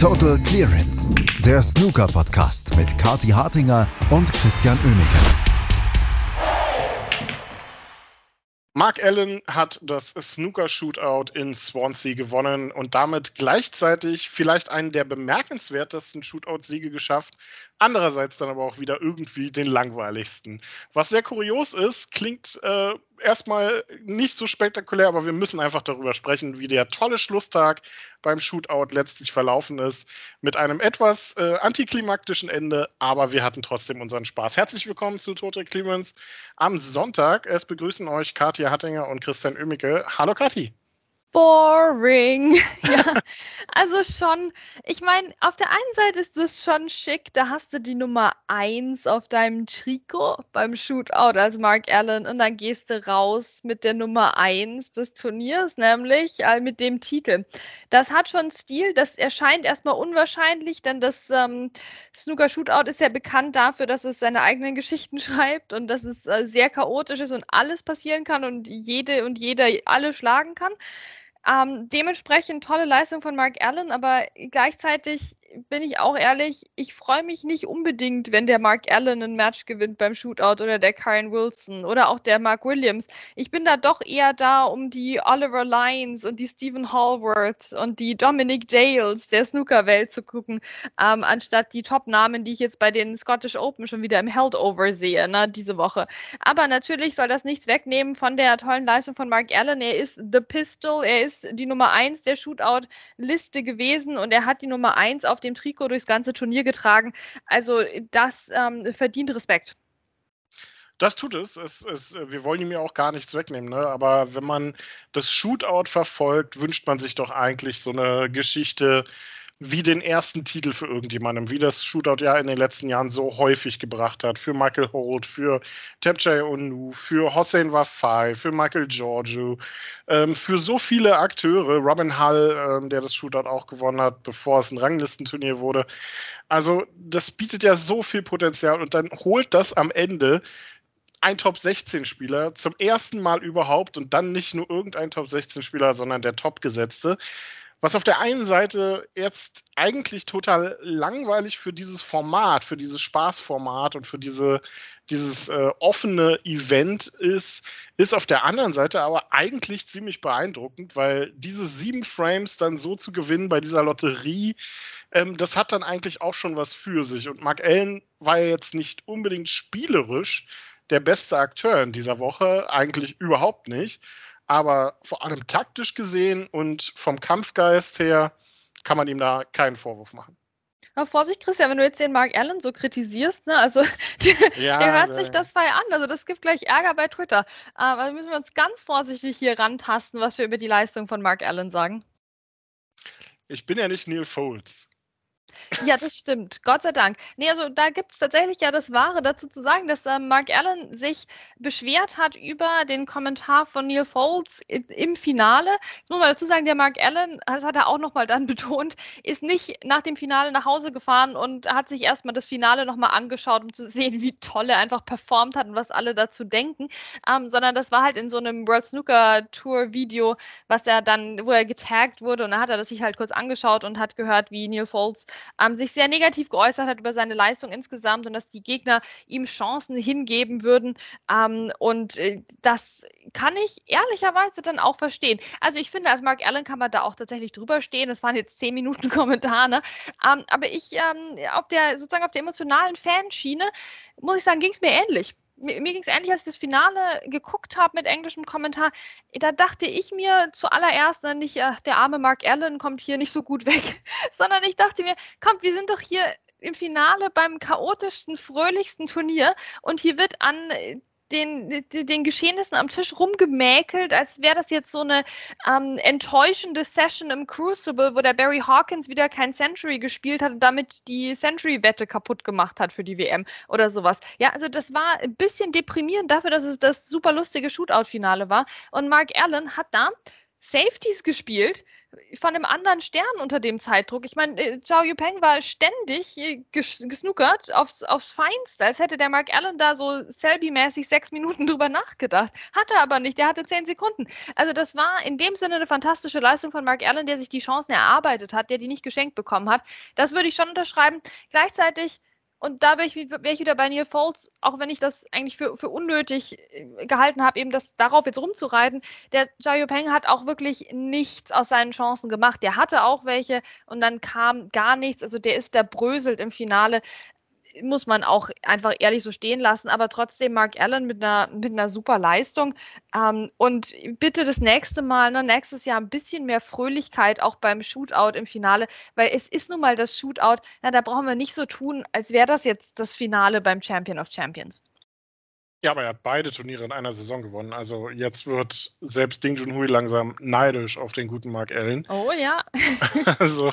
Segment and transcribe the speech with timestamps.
[0.00, 1.12] Total Clearance,
[1.44, 5.48] der Snooker-Podcast mit Kati Hartinger und Christian Oemeke.
[8.74, 16.22] Mark Allen hat das Snooker-Shootout in Swansea gewonnen und damit gleichzeitig vielleicht einen der bemerkenswertesten
[16.22, 17.34] Shootout-Siege geschafft,
[17.78, 20.60] andererseits dann aber auch wieder irgendwie den langweiligsten.
[20.92, 26.14] Was sehr kurios ist, klingt äh, erstmal nicht so spektakulär, aber wir müssen einfach darüber
[26.14, 27.82] sprechen, wie der tolle Schlusstag
[28.22, 30.08] beim Shootout letztlich verlaufen ist.
[30.40, 34.56] Mit einem etwas äh, antiklimaktischen Ende, aber wir hatten trotzdem unseren Spaß.
[34.56, 36.14] Herzlich willkommen zu Total Clemens
[36.56, 37.46] am Sonntag.
[37.46, 40.04] Es begrüßen euch Katja Hattinger und Christian Oemicke.
[40.18, 40.72] Hallo Kathi.
[41.32, 42.54] Boring.
[42.82, 43.14] ja,
[43.74, 44.52] also schon,
[44.84, 48.32] ich meine, auf der einen Seite ist das schon schick, da hast du die Nummer
[48.46, 53.84] 1 auf deinem Trikot beim Shootout als Mark Allen und dann gehst du raus mit
[53.84, 57.44] der Nummer 1 des Turniers, nämlich äh, mit dem Titel.
[57.90, 61.70] Das hat schon Stil, das erscheint erstmal unwahrscheinlich, denn das ähm,
[62.16, 66.24] Snooker Shootout ist ja bekannt dafür, dass es seine eigenen Geschichten schreibt und dass es
[66.24, 70.72] äh, sehr chaotisch ist und alles passieren kann und jede und jeder alle schlagen kann.
[71.48, 75.36] Ähm, dementsprechend tolle Leistung von Mark Allen, aber gleichzeitig
[75.70, 79.66] bin ich auch ehrlich, ich freue mich nicht unbedingt, wenn der Mark Allen ein Match
[79.66, 83.06] gewinnt beim Shootout oder der Karen Wilson oder auch der Mark Williams.
[83.34, 87.98] Ich bin da doch eher da, um die Oliver Lyons und die Stephen Hallworth und
[87.98, 90.60] die Dominic Dales der Snookerwelt zu gucken,
[91.00, 94.92] ähm, anstatt die Top-Namen, die ich jetzt bei den Scottish Open schon wieder im Held-Over
[94.92, 96.06] sehe, ne, diese Woche.
[96.40, 99.80] Aber natürlich soll das nichts wegnehmen von der tollen Leistung von Mark Allen.
[99.80, 104.62] Er ist The Pistol, er ist die Nummer 1 der Shootout-Liste gewesen und er hat
[104.62, 107.12] die Nummer 1 auf auf dem Trikot durchs ganze Turnier getragen.
[107.46, 109.76] Also das ähm, verdient Respekt.
[110.98, 111.56] Das tut es.
[111.56, 113.86] es, es wir wollen ihm ja auch gar nichts wegnehmen, ne?
[113.86, 114.74] aber wenn man
[115.12, 119.04] das Shootout verfolgt, wünscht man sich doch eigentlich so eine Geschichte,
[119.60, 123.38] wie den ersten Titel für irgendjemandem, wie das Shootout ja in den letzten Jahren so
[123.38, 124.38] häufig gebracht hat.
[124.38, 125.60] Für Michael Holt, für
[126.00, 129.58] Tapjay Onu, für Hossein Wafai, für Michael Giorgio,
[130.06, 131.78] ähm, für so viele Akteure.
[131.78, 135.86] Robin Hull, ähm, der das Shootout auch gewonnen hat, bevor es ein Ranglistenturnier wurde.
[136.48, 140.40] Also, das bietet ja so viel Potenzial und dann holt das am Ende
[141.20, 145.62] ein Top 16 Spieler zum ersten Mal überhaupt und dann nicht nur irgendein Top 16
[145.62, 147.18] Spieler, sondern der Top gesetzte.
[147.80, 153.94] Was auf der einen Seite jetzt eigentlich total langweilig für dieses Format, für dieses Spaßformat
[153.94, 154.60] und für diese,
[155.10, 157.64] dieses äh, offene Event ist,
[157.96, 162.96] ist auf der anderen Seite aber eigentlich ziemlich beeindruckend, weil diese sieben Frames dann so
[162.96, 164.56] zu gewinnen bei dieser Lotterie,
[165.12, 167.28] ähm, das hat dann eigentlich auch schon was für sich.
[167.28, 170.48] Und Mark Allen war ja jetzt nicht unbedingt spielerisch
[170.90, 174.00] der beste Akteur in dieser Woche, eigentlich überhaupt nicht.
[174.48, 178.32] Aber vor allem taktisch gesehen und vom Kampfgeist her
[178.82, 180.36] kann man ihm da keinen Vorwurf machen.
[180.94, 183.82] Aber Vorsicht, Christian, wenn du jetzt den Mark Allen so kritisierst, ne, also
[184.24, 185.84] der, ja, der hört sich das bei an.
[185.92, 187.44] Also das gibt gleich Ärger bei Twitter.
[187.74, 191.22] Aber also müssen wir uns ganz vorsichtig hier rantasten, was wir über die Leistung von
[191.22, 192.04] Mark Allen sagen.
[193.46, 194.87] Ich bin ja nicht Neil Foles.
[195.84, 196.62] Ja, das stimmt.
[196.62, 197.16] Gott sei Dank.
[197.36, 200.50] Nee, also da gibt es tatsächlich ja das Wahre dazu zu sagen, dass äh, Mark
[200.50, 201.24] Allen sich
[201.58, 205.70] beschwert hat über den Kommentar von Neil Foles im Finale.
[206.04, 208.94] Ich muss mal dazu sagen, der Mark Allen, das hat er auch nochmal dann betont,
[209.22, 213.10] ist nicht nach dem Finale nach Hause gefahren und hat sich erstmal das Finale nochmal
[213.10, 216.88] angeschaut, um zu sehen, wie toll er einfach performt hat und was alle dazu denken,
[217.28, 220.36] ähm, sondern das war halt in so einem World Snooker Tour Video,
[220.68, 223.30] was er dann, wo er getaggt wurde und da hat er das sich halt kurz
[223.30, 225.26] angeschaut und hat gehört, wie Neil Foles
[225.60, 229.44] ähm, sich sehr negativ geäußert hat über seine Leistung insgesamt und dass die Gegner ihm
[229.44, 230.96] Chancen hingeben würden.
[231.30, 235.40] Ähm, und äh, das kann ich ehrlicherweise dann auch verstehen.
[235.60, 238.08] Also ich finde, als Mark Allen kann man da auch tatsächlich drüber stehen.
[238.08, 239.68] Das waren jetzt zehn Minuten Kommentare.
[239.68, 239.82] Ne?
[240.24, 243.64] Ähm, aber ich ähm, auf der sozusagen auf der emotionalen Fanschiene
[244.20, 246.56] muss ich sagen, ging es mir ähnlich mir, mir ging es ähnlich, als ich das
[246.56, 248.90] Finale geguckt habe mit englischem Kommentar.
[249.32, 253.42] Da dachte ich mir zuallererst nicht, ach, der arme Mark Allen kommt hier nicht so
[253.42, 254.02] gut weg,
[254.32, 256.24] sondern ich dachte mir, komm, wir sind doch hier
[256.60, 260.70] im Finale beim chaotischsten, fröhlichsten Turnier und hier wird an
[261.32, 265.22] den, den Geschehnissen am Tisch rumgemäkelt, als wäre das jetzt so eine
[265.66, 270.60] ähm, enttäuschende Session im Crucible, wo der Barry Hawkins wieder kein Century gespielt hat und
[270.60, 274.20] damit die Century-Wette kaputt gemacht hat für die WM oder sowas.
[274.38, 278.66] Ja, also das war ein bisschen deprimierend dafür, dass es das super lustige Shootout-Finale war.
[278.90, 280.10] Und Mark Allen hat da
[280.60, 281.84] Safeties gespielt,
[282.40, 284.24] von einem anderen Stern unter dem Zeitdruck.
[284.24, 289.18] Ich meine, äh, Zhao Yupeng war ständig äh, ges gesnookert aufs, aufs Feinste, als hätte
[289.18, 292.52] der Mark Allen da so Selby-mäßig sechs Minuten drüber nachgedacht.
[292.74, 294.26] Hat er aber nicht, der hatte zehn Sekunden.
[294.56, 297.60] Also das war in dem Sinne eine fantastische Leistung von Mark Allen, der sich die
[297.60, 299.82] Chancen erarbeitet hat, der die nicht geschenkt bekommen hat.
[300.14, 301.20] Das würde ich schon unterschreiben.
[301.50, 302.20] Gleichzeitig
[302.60, 305.56] und da wäre ich, wär ich, wieder bei Neil Foles, auch wenn ich das eigentlich
[305.56, 309.00] für, für unnötig äh, gehalten habe, eben das darauf jetzt rumzureiten.
[309.32, 312.62] Der Jia Peng hat auch wirklich nichts aus seinen Chancen gemacht.
[312.62, 315.22] Der hatte auch welche und dann kam gar nichts.
[315.22, 317.00] Also der ist, der bröselt im Finale
[317.82, 321.72] muss man auch einfach ehrlich so stehen lassen, aber trotzdem Mark Allen mit einer, mit
[321.72, 322.74] einer super Leistung.
[323.14, 327.82] Ähm, und bitte das nächste Mal, ne, nächstes Jahr ein bisschen mehr Fröhlichkeit auch beim
[327.82, 330.62] Shootout im Finale, weil es ist nun mal das Shootout.
[330.82, 334.18] Na, da brauchen wir nicht so tun, als wäre das jetzt das Finale beim Champion
[334.18, 334.80] of Champions.
[335.84, 337.72] Ja, aber er hat beide Turniere in einer Saison gewonnen.
[337.72, 342.04] Also jetzt wird selbst Ding Junhui langsam neidisch auf den guten Mark Allen.
[342.08, 342.64] Oh ja.
[343.38, 343.72] also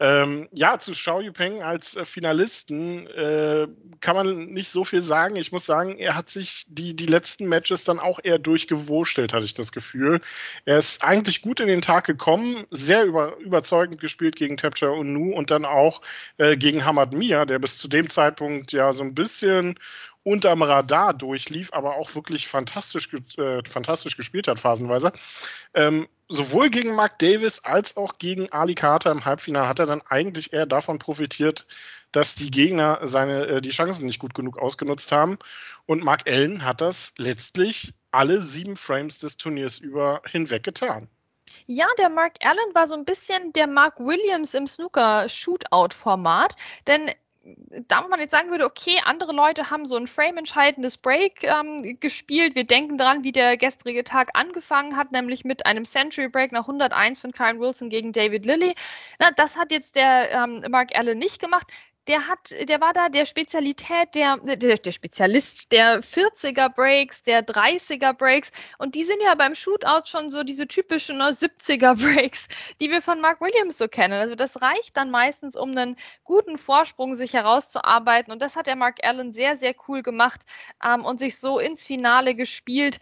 [0.00, 3.68] ähm, ja, zu Xiao Yupeng als äh, Finalisten äh,
[4.00, 5.36] kann man nicht so viel sagen.
[5.36, 9.44] Ich muss sagen, er hat sich die, die letzten Matches dann auch eher durchgewurschtelt, hatte
[9.44, 10.22] ich das Gefühl.
[10.64, 15.34] Er ist eigentlich gut in den Tag gekommen, sehr über, überzeugend gespielt gegen Tapcha Unu
[15.34, 16.00] und dann auch
[16.38, 19.78] äh, gegen Hamad Mia, der bis zu dem Zeitpunkt ja so ein bisschen
[20.24, 25.12] unterm Radar durchlief, aber auch wirklich fantastisch, äh, fantastisch gespielt hat, phasenweise.
[25.74, 30.02] Ähm, sowohl gegen Mark Davis als auch gegen Ali Carter im Halbfinale hat er dann
[30.08, 31.66] eigentlich eher davon profitiert,
[32.10, 35.38] dass die Gegner seine, äh, die Chancen nicht gut genug ausgenutzt haben.
[35.86, 41.08] Und Mark Allen hat das letztlich alle sieben Frames des Turniers über hinweg getan.
[41.66, 46.56] Ja, der Mark Allen war so ein bisschen der Mark Williams im Snooker-Shootout-Format,
[46.86, 47.10] denn
[47.88, 52.54] da man jetzt sagen würde, okay, andere Leute haben so ein frame-entscheidendes Break ähm, gespielt.
[52.54, 56.62] Wir denken dran, wie der gestrige Tag angefangen hat, nämlich mit einem Century Break nach
[56.62, 58.74] 101 von Karen Wilson gegen David Lilly.
[59.18, 61.66] Na, das hat jetzt der ähm, Mark Allen nicht gemacht
[62.06, 67.44] der hat, der war da der Spezialität, der, der, der Spezialist der 40er Breaks, der
[67.46, 72.48] 30er Breaks und die sind ja beim Shootout schon so diese typischen ne, 70er Breaks,
[72.80, 74.14] die wir von Mark Williams so kennen.
[74.14, 78.76] Also das reicht dann meistens, um einen guten Vorsprung sich herauszuarbeiten und das hat der
[78.76, 80.42] Mark Allen sehr, sehr cool gemacht
[80.84, 82.98] ähm, und sich so ins Finale gespielt.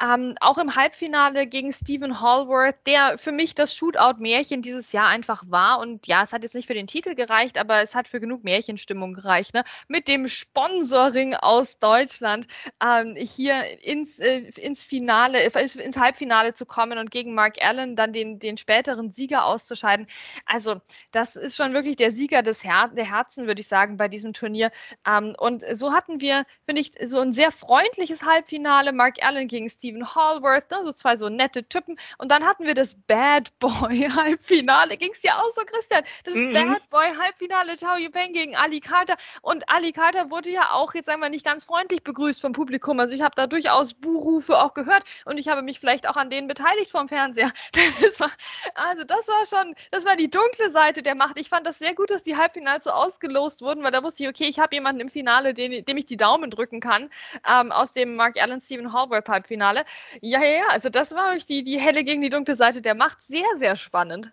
[0.00, 5.44] Ähm, auch im Halbfinale gegen Stephen Hallworth, der für mich das Shootout-Märchen dieses Jahr einfach
[5.48, 5.78] war.
[5.78, 8.44] Und ja, es hat jetzt nicht für den Titel gereicht, aber es hat für genug
[8.44, 9.54] Märchenstimmung gereicht.
[9.54, 9.64] Ne?
[9.88, 12.46] Mit dem Sponsoring aus Deutschland
[12.84, 17.96] ähm, hier ins, äh, ins Finale, äh, ins Halbfinale zu kommen und gegen Mark Allen
[17.96, 20.06] dann den, den späteren Sieger auszuscheiden.
[20.44, 24.08] Also, das ist schon wirklich der Sieger des Her der Herzen, würde ich sagen, bei
[24.08, 24.70] diesem Turnier.
[25.06, 28.92] Ähm, und so hatten wir, finde ich, so ein sehr freundliches Halbfinale.
[28.92, 31.96] Mark Allen gegen Stephen Stephen Hallworth, ne, so zwei so nette Typen.
[32.18, 34.96] Und dann hatten wir das Bad Boy Halbfinale.
[34.96, 36.02] Ging es dir auch so, Christian?
[36.24, 36.52] Das mhm.
[36.52, 39.16] Bad Boy Halbfinale Tao Yupeng gegen Ali Carter.
[39.42, 42.98] Und Ali Carter wurde ja auch jetzt einmal nicht ganz freundlich begrüßt vom Publikum.
[42.98, 46.30] Also ich habe da durchaus Buhrufe auch gehört und ich habe mich vielleicht auch an
[46.30, 47.52] denen beteiligt vom Fernseher.
[48.02, 48.30] Das war,
[48.74, 51.38] also das war schon, das war die dunkle Seite der Macht.
[51.38, 54.28] Ich fand das sehr gut, dass die Halbfinals so ausgelost wurden, weil da wusste ich,
[54.28, 57.10] okay, ich habe jemanden im Finale, den, dem ich die Daumen drücken kann,
[57.48, 59.75] ähm, aus dem Mark Allen Stephen Hallworth Halbfinale.
[59.76, 59.84] Finale.
[60.20, 63.22] Ja, ja, ja, also das war die, die helle gegen die dunkle Seite der Macht.
[63.22, 64.32] Sehr, sehr spannend.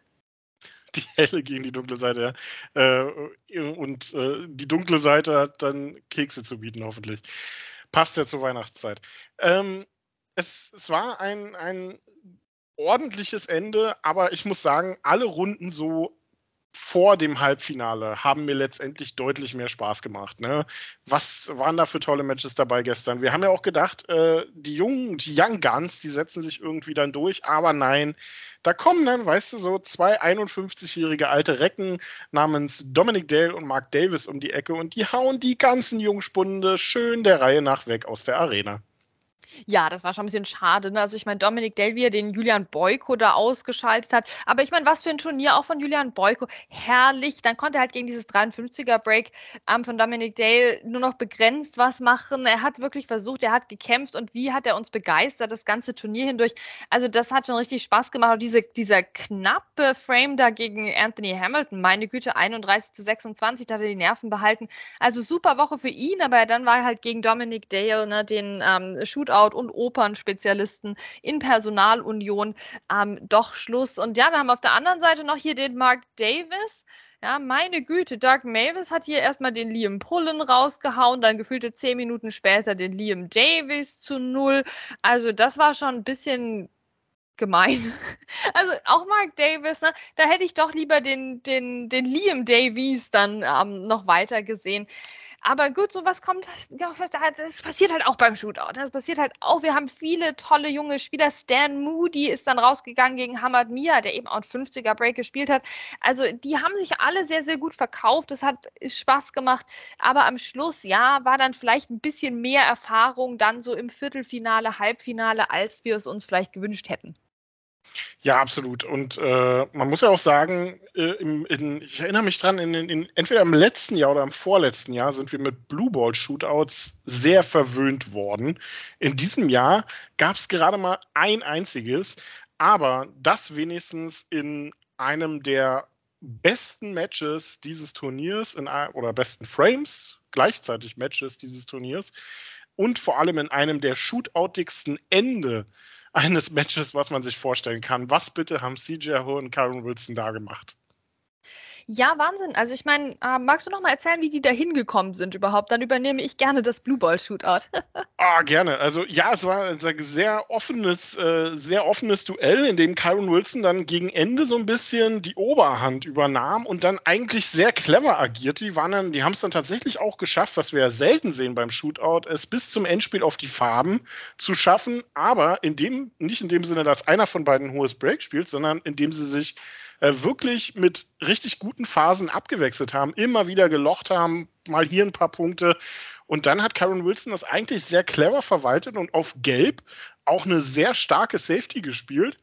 [0.96, 2.36] Die helle gegen die dunkle Seite,
[2.76, 3.08] ja.
[3.50, 7.22] Äh, und äh, die dunkle Seite hat dann Kekse zu bieten, hoffentlich.
[7.92, 9.02] Passt ja zur Weihnachtszeit.
[9.40, 9.86] Ähm,
[10.36, 12.00] es, es war ein, ein
[12.76, 16.20] ordentliches Ende, aber ich muss sagen, alle Runden so
[16.74, 20.42] vor dem Halbfinale haben mir letztendlich deutlich mehr Spaß gemacht.
[20.42, 20.66] Ne?
[21.06, 23.22] Was waren da für tolle Matches dabei gestern?
[23.22, 26.96] Wir haben ja auch gedacht, äh, die jungen, die Young Guns, die setzen sich irgendwie
[26.96, 28.16] dann durch, aber nein,
[28.64, 32.00] da kommen dann, weißt du, so zwei 51-jährige alte Recken
[32.32, 36.78] namens Dominic Dale und Mark Davis um die Ecke und die hauen die ganzen Jungspunde
[36.78, 38.82] schön der Reihe nach weg aus der Arena.
[39.66, 40.92] Ja, das war schon ein bisschen schade.
[40.92, 41.02] Ne?
[41.02, 44.30] Also ich meine, Dominik Delvia, den Julian Boyko da ausgeschaltet hat.
[44.46, 46.48] Aber ich meine, was für ein Turnier auch von Julian Boyko.
[46.70, 47.42] Herrlich.
[47.42, 49.32] Dann konnte er halt gegen dieses 53er-Break
[49.70, 52.46] ähm, von Dominik Dale nur noch begrenzt was machen.
[52.46, 55.96] Er hat wirklich versucht, er hat gekämpft und wie hat er uns begeistert, das ganze
[55.96, 56.54] Turnier hindurch.
[56.90, 58.34] Also das hat schon richtig Spaß gemacht.
[58.34, 63.76] Und diese, dieser knappe Frame da gegen Anthony Hamilton, meine Güte, 31 zu 26, da
[63.76, 64.68] hat er die Nerven behalten.
[65.00, 68.64] Also super Woche für ihn, aber dann war er halt gegen Dominik Dale, ne, den
[68.66, 72.56] ähm, Shootout Shootout und Opernspezialisten in Personalunion
[72.92, 73.98] ähm, doch Schluss.
[73.98, 76.86] Und ja, dann haben wir auf der anderen Seite noch hier den Mark Davis.
[77.22, 81.96] Ja, meine Güte, Doug Mavis hat hier erstmal den Liam Pullen rausgehauen, dann gefühlte zehn
[81.96, 84.64] Minuten später den Liam Davis zu null.
[85.02, 86.70] Also das war schon ein bisschen
[87.38, 87.94] gemein.
[88.54, 93.10] Also auch Mark Davis, ne, da hätte ich doch lieber den, den, den Liam Davies
[93.10, 94.88] dann ähm, noch weiter gesehen.
[95.46, 98.72] Aber gut, sowas kommt, das passiert halt auch beim Shootout.
[98.76, 99.62] Das passiert halt auch.
[99.62, 101.30] Wir haben viele tolle junge Spieler.
[101.32, 105.50] Stan Moody ist dann rausgegangen gegen Hamad Mia, der eben auch ein 50er Break gespielt
[105.50, 105.64] hat.
[106.00, 108.32] Also die haben sich alle sehr, sehr gut verkauft.
[108.32, 109.66] Das hat Spaß gemacht.
[110.00, 114.80] Aber am Schluss, ja, war dann vielleicht ein bisschen mehr Erfahrung dann so im Viertelfinale,
[114.80, 117.16] Halbfinale, als wir es uns vielleicht gewünscht hätten.
[118.22, 118.84] Ja, absolut.
[118.84, 122.74] Und äh, man muss ja auch sagen, äh, in, in, ich erinnere mich dran, in,
[122.74, 127.00] in, entweder im letzten Jahr oder im vorletzten Jahr sind wir mit Blue Ball Shootouts
[127.06, 128.60] sehr verwöhnt worden.
[129.00, 129.86] In diesem Jahr
[130.18, 132.16] gab es gerade mal ein einziges,
[132.58, 135.88] aber das wenigstens in einem der
[136.22, 142.14] besten Matches dieses Turniers in, oder besten Frames, gleichzeitig Matches dieses Turniers
[142.76, 145.66] und vor allem in einem der shootoutigsten Ende
[146.14, 148.10] eines Matches, was man sich vorstellen kann.
[148.10, 150.78] Was bitte haben CJ Ho und Karen Wilson da gemacht?
[151.88, 152.56] Ja, Wahnsinn.
[152.56, 155.72] Also ich meine, äh, magst du noch mal erzählen, wie die da hingekommen sind überhaupt?
[155.72, 157.66] Dann übernehme ich gerne das Blue Ball Shootout.
[158.18, 158.78] ah, gerne.
[158.78, 163.62] Also ja, es war ein sehr offenes, äh, sehr offenes Duell, in dem Kyron Wilson
[163.62, 168.64] dann gegen Ende so ein bisschen die Oberhand übernahm und dann eigentlich sehr clever agierte.
[168.64, 171.54] Die waren dann, die haben es dann tatsächlich auch geschafft, was wir ja selten sehen
[171.54, 174.02] beim Shootout, es bis zum Endspiel auf die Farben
[174.38, 177.96] zu schaffen, aber in dem, nicht in dem Sinne, dass einer von beiden ein hohes
[177.96, 179.56] Break spielt, sondern indem sie sich
[180.04, 185.14] äh, wirklich mit richtig guten Phasen abgewechselt haben, immer wieder gelocht haben, mal hier ein
[185.14, 185.78] paar Punkte.
[186.28, 189.82] Und dann hat Karen Wilson das eigentlich sehr clever verwaltet und auf Gelb
[190.26, 192.38] auch eine sehr starke Safety gespielt.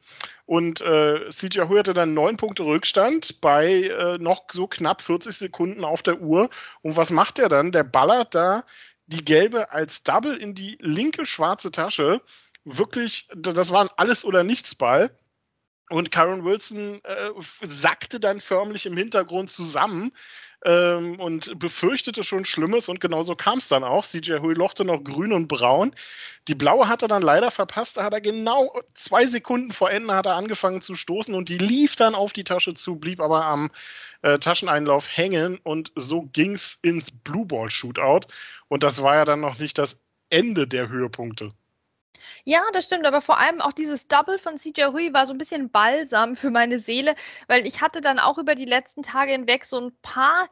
[0.47, 5.37] Und äh, CJ Hui hatte dann neun Punkte Rückstand bei äh, noch so knapp 40
[5.37, 6.49] Sekunden auf der Uhr.
[6.81, 7.73] Und was macht er dann?
[7.73, 8.65] Der ballert da
[9.05, 12.23] die gelbe als Double in die linke schwarze Tasche.
[12.65, 15.11] Wirklich, das war ein Alles- oder Nichts-Ball.
[15.91, 17.31] Und Karen Wilson äh,
[17.63, 20.13] sackte dann förmlich im Hintergrund zusammen
[20.65, 22.89] ähm, und befürchtete schon Schlimmes.
[22.89, 24.05] Und genauso kam es dann auch.
[24.05, 25.93] CJ Hui lochte noch grün und braun.
[26.47, 27.97] Die blaue hat er dann leider verpasst.
[27.97, 31.59] Da hat er genau zwei Sekunden vor Ende hat er angefangen zu stoßen und die
[31.59, 33.73] lief dann auf die Tasche zu, blieb aber am
[34.23, 35.59] äh, Tascheneinlauf hängen.
[35.63, 38.29] Und so ging es ins Blue Ball Shootout.
[38.69, 41.51] Und das war ja dann noch nicht das Ende der Höhepunkte.
[42.45, 45.39] Ja, das stimmt, aber vor allem auch dieses Double von CJ Hui war so ein
[45.39, 47.15] bisschen Balsam für meine Seele,
[47.49, 50.49] weil ich hatte dann auch über die letzten Tage hinweg so ein paar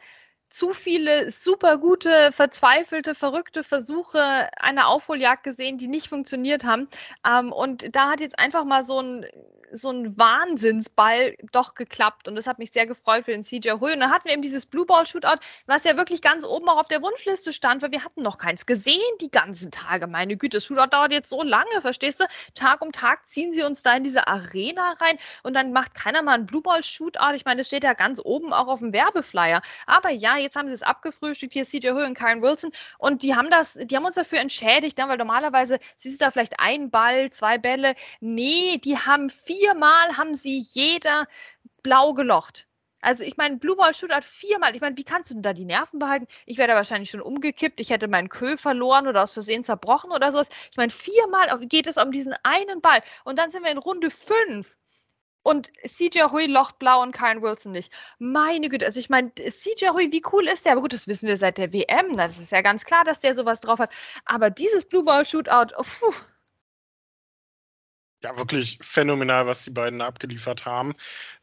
[0.51, 6.89] zu viele super gute, verzweifelte, verrückte Versuche einer Aufholjagd gesehen, die nicht funktioniert haben.
[7.27, 9.27] Ähm, und da hat jetzt einfach mal so ein
[9.73, 13.93] so ein Wahnsinnsball doch geklappt und das hat mich sehr gefreut für den CJ Hui.
[13.93, 16.79] Und dann hatten wir eben dieses Blue Ball Shootout, was ja wirklich ganz oben auch
[16.79, 20.07] auf der Wunschliste stand, weil wir hatten noch keins gesehen die ganzen Tage.
[20.07, 22.25] Meine Güte, das Shootout dauert jetzt so lange, verstehst du?
[22.55, 26.23] Tag um Tag ziehen sie uns da in diese Arena rein und dann macht keiner
[26.23, 27.35] mal ein Blue Ball Shootout.
[27.35, 29.63] Ich meine, das steht ja ganz oben auch auf dem Werbeflyer.
[29.87, 33.35] Aber ja, jetzt haben sie es abgefrühstückt, hier CJ Hui und Karen Wilson und die
[33.35, 35.09] haben das, die haben uns dafür entschädigt, ne?
[35.09, 37.95] weil normalerweise siehst du da vielleicht ein Ball, zwei Bälle.
[38.21, 41.27] Nee, die haben vier viermal haben sie jeder
[41.83, 42.67] blau gelocht.
[43.01, 44.75] Also ich meine, Blue Ball Shootout viermal.
[44.75, 46.27] Ich meine, wie kannst du denn da die Nerven behalten?
[46.47, 47.81] Ich wäre da wahrscheinlich schon umgekippt.
[47.81, 50.49] Ich hätte meinen Kö verloren oder aus Versehen zerbrochen oder sowas.
[50.71, 53.03] Ich meine, viermal geht es um diesen einen Ball.
[53.25, 54.75] Und dann sind wir in Runde fünf.
[55.45, 57.93] Und CJ Hui locht blau und Karen Wilson nicht.
[58.19, 60.73] Meine Güte, also ich meine, CJ Hui, wie cool ist der?
[60.73, 62.13] Aber gut, das wissen wir seit der WM.
[62.15, 63.93] Das ist ja ganz klar, dass der sowas drauf hat.
[64.25, 66.15] Aber dieses Blue Ball Shootout, oh, puh,
[68.23, 70.95] ja, wirklich phänomenal, was die beiden abgeliefert haben.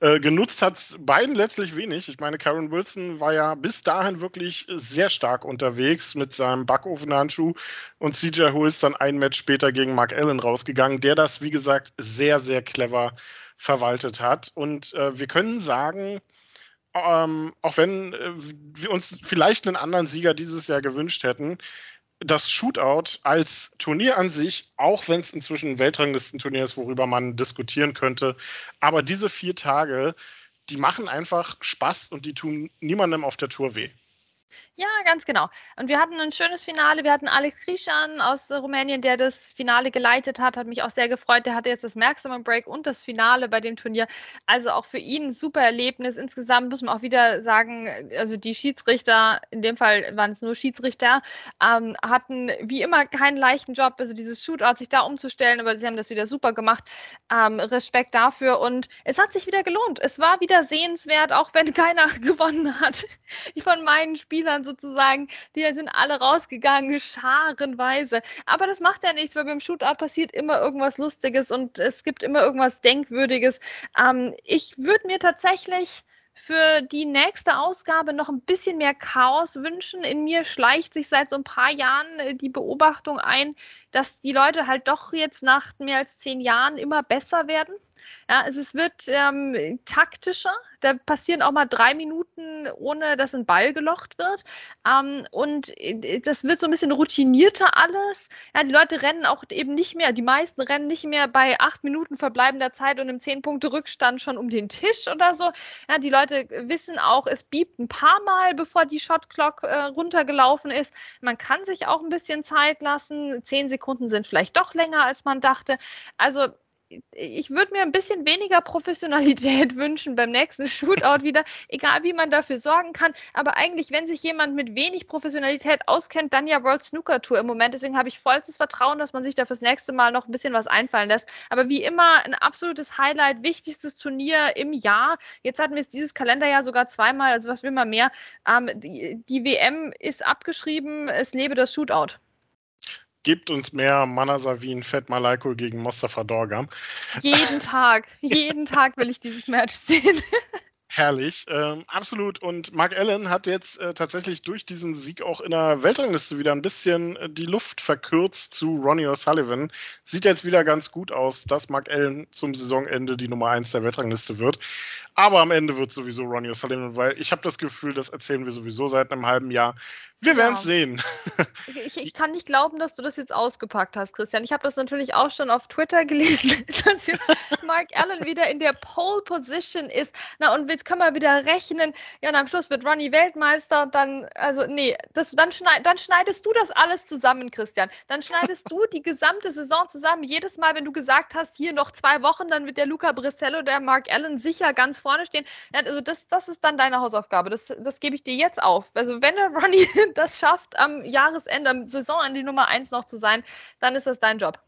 [0.02, 2.10] Äh, genutzt hat es beiden letztlich wenig.
[2.10, 7.54] Ich meine, Karen Wilson war ja bis dahin wirklich sehr stark unterwegs mit seinem Backofenhandschuh
[7.98, 11.52] und CJ Hu ist dann ein Match später gegen Mark Allen rausgegangen, der das, wie
[11.52, 13.16] gesagt, sehr, sehr clever
[13.56, 14.52] verwaltet hat.
[14.54, 16.20] Und äh, wir können sagen,
[16.94, 21.58] ähm, auch wenn äh, wir uns vielleicht einen anderen Sieger dieses Jahr gewünscht hätten,
[22.20, 27.36] das Shootout als Turnier an sich, auch wenn es inzwischen ein Weltranglistenturnier ist, worüber man
[27.36, 28.36] diskutieren könnte,
[28.80, 30.16] aber diese vier Tage,
[30.70, 33.90] die machen einfach Spaß und die tun niemandem auf der Tour weh.
[34.78, 35.48] Ja, ganz genau.
[35.80, 37.06] Und wir hatten ein schönes Finale.
[37.06, 40.58] Wir hatten Alex Krishan aus Rumänien, der das Finale geleitet hat.
[40.58, 41.46] Hat mich auch sehr gefreut.
[41.46, 44.06] Der hatte jetzt das Maximum Break und das Finale bei dem Turnier.
[44.48, 46.18] Also auch für ihn ein super Erlebnis.
[46.18, 50.56] Insgesamt muss man auch wieder sagen, also die Schiedsrichter, in dem Fall waren es nur
[50.56, 51.22] Schiedsrichter,
[51.64, 53.94] ähm, hatten wie immer keinen leichten Job.
[54.00, 56.84] Also dieses Shootout, sich da umzustellen, aber sie haben das wieder super gemacht.
[57.32, 58.60] Ähm, Respekt dafür.
[58.60, 60.00] Und es hat sich wieder gelohnt.
[60.02, 63.06] Es war wieder sehenswert, auch wenn keiner gewonnen hat.
[63.64, 68.22] Von meinen Spielern sozusagen, die sind alle rausgegangen, scharenweise.
[68.46, 72.24] Aber das macht ja nichts, weil beim Shootout passiert immer irgendwas Lustiges und es gibt
[72.24, 73.60] immer irgendwas Denkwürdiges.
[73.98, 76.04] Ähm, ich würde mir tatsächlich
[76.36, 80.04] für die nächste Ausgabe noch ein bisschen mehr Chaos wünschen.
[80.04, 83.56] In mir schleicht sich seit so ein paar Jahren äh, die Beobachtung ein,
[83.92, 87.74] dass die Leute halt doch jetzt nach mehr als zehn Jahren immer besser werden.
[88.30, 90.54] Ja, also es wird ähm, taktischer.
[90.82, 94.44] Da passieren auch mal drei Minuten, ohne dass ein Ball gelocht wird.
[94.88, 98.30] Ähm, und äh, das wird so ein bisschen routinierter alles.
[98.56, 101.84] Ja, die Leute rennen auch eben nicht mehr, die meisten rennen nicht mehr bei acht
[101.84, 105.52] Minuten verbleibender Zeit und im zehn Punkte Rückstand schon um den Tisch oder so.
[105.90, 110.72] Ja, die Leute wissen auch, es biebt ein paar Mal, bevor die Shotclock äh, runtergelaufen
[110.72, 110.94] ist.
[111.22, 113.44] Man kann sich auch ein bisschen Zeit lassen.
[113.44, 115.78] Zehn Sekunden sind vielleicht doch länger, als man dachte.
[116.18, 116.48] Also
[117.12, 122.30] ich würde mir ein bisschen weniger Professionalität wünschen beim nächsten Shootout wieder, egal wie man
[122.30, 123.14] dafür sorgen kann.
[123.34, 127.48] Aber eigentlich, wenn sich jemand mit wenig Professionalität auskennt, dann ja World Snooker Tour im
[127.48, 127.74] Moment.
[127.74, 130.54] Deswegen habe ich vollstes Vertrauen, dass man sich da fürs nächste Mal noch ein bisschen
[130.54, 131.30] was einfallen lässt.
[131.50, 135.18] Aber wie immer ein absolutes Highlight, wichtigstes Turnier im Jahr.
[135.42, 138.12] Jetzt hatten wir es dieses Kalenderjahr sogar zweimal, also was will man mehr?
[138.48, 142.18] Ähm, die, die WM ist abgeschrieben, es lebe das Shootout
[143.26, 146.70] gebt uns mehr Manasavin Fett Malaiko gegen Mostafa Dorgam.
[147.22, 150.22] Jeden Tag, jeden Tag will ich dieses Match sehen.
[150.98, 152.42] Herrlich, ähm, absolut.
[152.42, 156.54] Und Mark Allen hat jetzt äh, tatsächlich durch diesen Sieg auch in der Weltrangliste wieder
[156.54, 159.74] ein bisschen äh, die Luft verkürzt zu Ronnie O'Sullivan.
[160.06, 163.84] Sieht jetzt wieder ganz gut aus, dass Mark Allen zum Saisonende die Nummer 1 der
[163.84, 164.58] Weltrangliste wird.
[165.16, 168.54] Aber am Ende wird sowieso Ronnie O'Sullivan, weil ich habe das Gefühl, das erzählen wir
[168.54, 169.76] sowieso seit einem halben Jahr.
[170.22, 171.02] Wir werden es sehen.
[171.86, 174.44] Ich, ich, kann nicht glauben, dass du das jetzt ausgepackt hast, Christian.
[174.44, 177.28] Ich habe das natürlich auch schon auf Twitter gelesen, dass jetzt
[177.66, 180.16] Mark Allen wieder in der Pole Position ist.
[180.40, 181.94] Na, und jetzt können wir wieder rechnen.
[182.22, 185.98] Ja, und am Schluss wird Ronnie Weltmeister und dann, also, nee, das, dann, schneid, dann
[185.98, 187.90] schneidest du das alles zusammen, Christian.
[188.08, 190.24] Dann schneidest du die gesamte Saison zusammen.
[190.24, 193.62] Jedes Mal, wenn du gesagt hast, hier noch zwei Wochen, dann wird der Luca Brissello,
[193.62, 195.46] der Mark Allen sicher ganz vorne stehen.
[195.74, 197.50] Also, das, das ist dann deine Hausaufgabe.
[197.50, 198.86] Das, das gebe ich dir jetzt auf.
[198.94, 203.44] Also, wenn der Ronnie das schafft, am Jahresende, am Saisonende Nummer 1 noch zu sein,
[203.80, 204.60] dann ist das dein Job.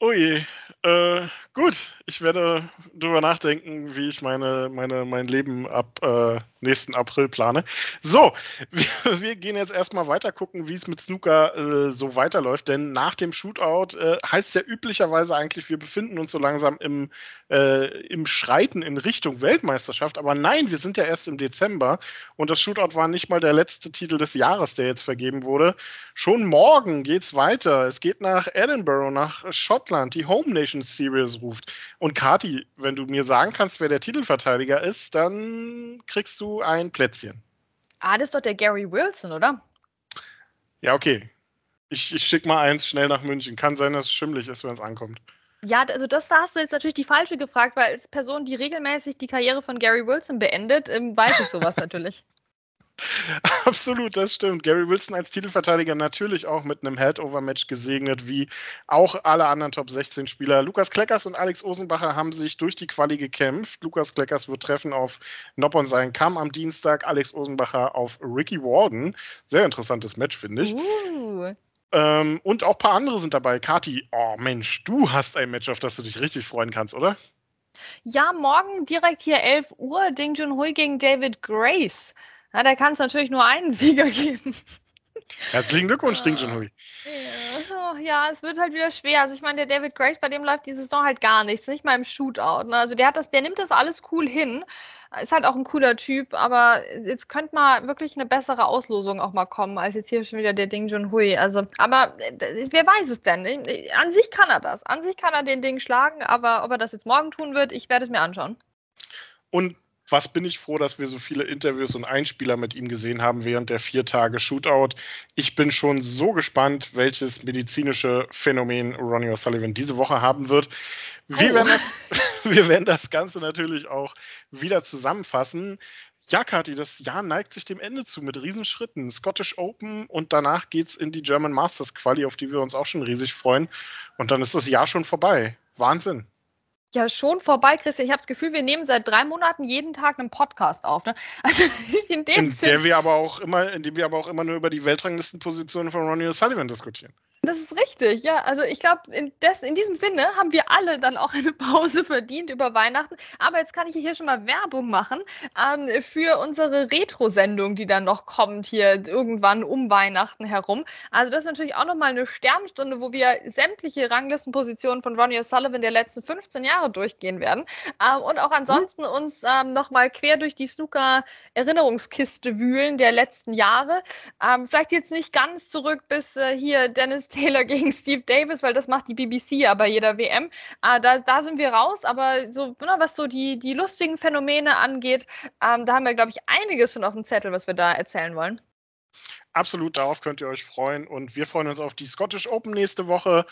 [0.00, 0.42] Oh je.
[0.82, 6.94] Äh, gut, ich werde darüber nachdenken, wie ich meine, meine, mein Leben ab äh, nächsten
[6.94, 7.64] April plane.
[8.02, 8.32] So,
[8.70, 12.92] wir, wir, gehen jetzt erstmal weiter gucken, wie es mit Snooker äh, so weiterläuft, denn
[12.92, 17.10] nach dem Shootout äh, heißt ja üblicherweise eigentlich, wir befinden uns so langsam im,
[17.50, 21.98] äh, im Schreiten in Richtung Weltmeisterschaft, aber nein, wir sind ja erst im Dezember
[22.36, 25.76] und das Shootout war nicht mal der letzte Titel des Jahres, der jetzt vergeben wurde.
[26.14, 27.82] Schon morgen geht es weiter.
[27.82, 31.72] Es geht nach Edinburgh, nach Schottland, die Home Nation Series ruft.
[31.98, 36.90] Und Kati, wenn du mir sagen kannst, wer der Titelverteidiger ist, dann kriegst du ein
[36.90, 37.42] Plätzchen.
[38.00, 39.60] Ah, das ist doch der Gary Wilson, oder?
[40.80, 41.28] Ja, okay.
[41.88, 43.56] Ich, ich schicke mal eins schnell nach München.
[43.56, 45.20] Kann sein, dass es schimmelig ist, wenn es ankommt.
[45.64, 48.54] Ja, also das da hast du jetzt natürlich die falsche gefragt, weil als Person, die
[48.54, 52.24] regelmäßig die Karriere von Gary Wilson beendet, ähm, weiß ich sowas natürlich.
[53.64, 54.62] Absolut, das stimmt.
[54.62, 58.48] Gary Wilson als Titelverteidiger natürlich auch mit einem Head-Over-Match gesegnet, wie
[58.86, 60.62] auch alle anderen Top 16-Spieler.
[60.62, 63.82] Lukas Kleckers und Alex Osenbacher haben sich durch die Quali gekämpft.
[63.82, 65.20] Lukas Kleckers wird treffen auf
[65.56, 69.16] Noppon sein Kamm am Dienstag, Alex Osenbacher auf Ricky Warden.
[69.46, 70.74] Sehr interessantes Match, finde ich.
[70.74, 71.54] Uh.
[71.90, 73.60] Ähm, und auch ein paar andere sind dabei.
[73.60, 77.16] Kati, oh Mensch, du hast ein Match, auf das du dich richtig freuen kannst, oder?
[78.02, 82.14] Ja, morgen direkt hier 11 Uhr, Ding Junhui gegen David Grace.
[82.52, 84.54] Ja, da kann es natürlich nur einen Sieger geben.
[85.50, 86.70] Herzlichen Glückwunsch, Ding Junhui.
[87.04, 89.22] Ja, oh, ja, es wird halt wieder schwer.
[89.22, 91.84] Also ich meine, der David Grace, bei dem läuft die Saison halt gar nichts, nicht
[91.84, 92.68] mal im Shootout.
[92.68, 92.76] Ne?
[92.76, 94.64] Also der hat das, der nimmt das alles cool hin.
[95.22, 99.32] Ist halt auch ein cooler Typ, aber jetzt könnte mal wirklich eine bessere Auslosung auch
[99.32, 101.34] mal kommen, als jetzt hier schon wieder der Ding Junhui.
[101.36, 103.46] Also, aber äh, wer weiß es denn?
[103.96, 104.82] An sich kann er das.
[104.84, 107.72] An sich kann er den Ding schlagen, aber ob er das jetzt morgen tun wird,
[107.72, 108.56] ich werde es mir anschauen.
[109.50, 109.76] Und
[110.10, 113.44] was bin ich froh, dass wir so viele Interviews und Einspieler mit ihm gesehen haben
[113.44, 114.90] während der vier Tage Shootout.
[115.34, 120.68] Ich bin schon so gespannt, welches medizinische Phänomen Ronnie O'Sullivan diese Woche haben wird.
[121.28, 121.54] Wir, oh.
[121.54, 124.14] werden das, wir werden das Ganze natürlich auch
[124.50, 125.78] wieder zusammenfassen.
[126.28, 129.10] Ja, Kathi, das Jahr neigt sich dem Ende zu mit Riesenschritten.
[129.10, 132.74] Scottish Open und danach geht es in die German Masters Quali, auf die wir uns
[132.74, 133.68] auch schon riesig freuen.
[134.18, 135.56] Und dann ist das Jahr schon vorbei.
[135.76, 136.26] Wahnsinn.
[136.94, 138.06] Ja, schon vorbei, Christian.
[138.06, 141.04] Ich habe das Gefühl, wir nehmen seit drei Monaten jeden Tag einen Podcast auf.
[141.04, 141.14] Ne?
[141.42, 141.64] Also
[142.08, 142.68] in dem in Sinn.
[142.68, 145.92] Der wir aber auch immer, in dem wir aber auch immer nur über die Weltranglistenpositionen
[145.92, 147.12] von Ronnie O'Sullivan diskutieren.
[147.42, 148.38] Das ist richtig, ja.
[148.38, 152.50] Also ich glaube, in, in, diesem Sinne haben wir alle dann auch eine Pause verdient
[152.50, 153.16] über Weihnachten.
[153.38, 155.20] Aber jetzt kann ich hier schon mal Werbung machen
[155.56, 160.84] ähm, für unsere Retro-Sendung, die dann noch kommt hier irgendwann um Weihnachten herum.
[161.12, 165.78] Also das ist natürlich auch nochmal eine Sternstunde, wo wir sämtliche Ranglistenpositionen von Ronnie O'Sullivan
[165.78, 167.66] der letzten 15 Jahre durchgehen werden.
[168.04, 169.08] Ähm, und auch ansonsten mhm.
[169.08, 174.02] uns ähm, nochmal quer durch die Snooker-Erinnerungskiste wühlen der letzten Jahre.
[174.42, 178.74] Ähm, vielleicht jetzt nicht ganz zurück bis äh, hier Dennis Taylor gegen Steve Davis, weil
[178.74, 180.50] das macht die BBC ja bei jeder WM.
[180.82, 184.76] Äh, da, da sind wir raus, aber so, na, was so die, die lustigen Phänomene
[184.76, 185.26] angeht,
[185.62, 188.34] ähm, da haben wir, glaube ich, einiges schon auf dem Zettel, was wir da erzählen
[188.34, 188.60] wollen.
[189.52, 191.06] Absolut, darauf könnt ihr euch freuen.
[191.06, 193.46] Und wir freuen uns auf die Scottish Open nächste Woche.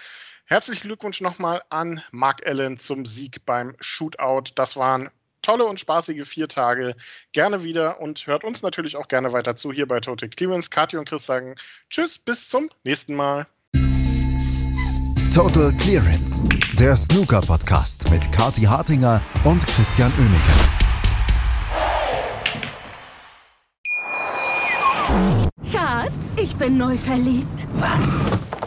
[0.44, 4.52] Herzlichen Glückwunsch nochmal an Mark Allen zum Sieg beim Shootout.
[4.54, 5.10] Das waren
[5.42, 6.94] tolle und spaßige vier Tage.
[7.32, 10.70] Gerne wieder und hört uns natürlich auch gerne weiter zu hier bei Total Clearance.
[10.70, 11.56] Kathi und Chris sagen
[11.90, 13.46] Tschüss, bis zum nächsten Mal.
[15.36, 20.40] Total Clearance, der Snooker-Podcast mit Kati Hartinger und Christian Oemeke.
[25.70, 27.68] Schatz, ich bin neu verliebt.
[27.74, 28.18] Was?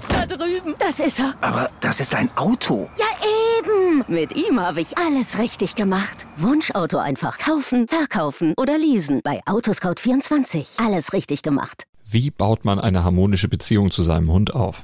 [0.10, 0.76] Da drüben.
[0.78, 1.34] Das ist er.
[1.42, 2.88] Aber das ist ein Auto.
[3.00, 3.08] Ja,
[3.58, 4.04] eben.
[4.08, 6.28] Mit ihm habe ich alles richtig gemacht.
[6.38, 9.22] Wunschauto einfach kaufen, verkaufen oder leasen.
[9.24, 10.86] Bei Autoscout24.
[10.86, 11.86] Alles richtig gemacht.
[12.06, 14.84] Wie baut man eine harmonische Beziehung zu seinem Hund auf?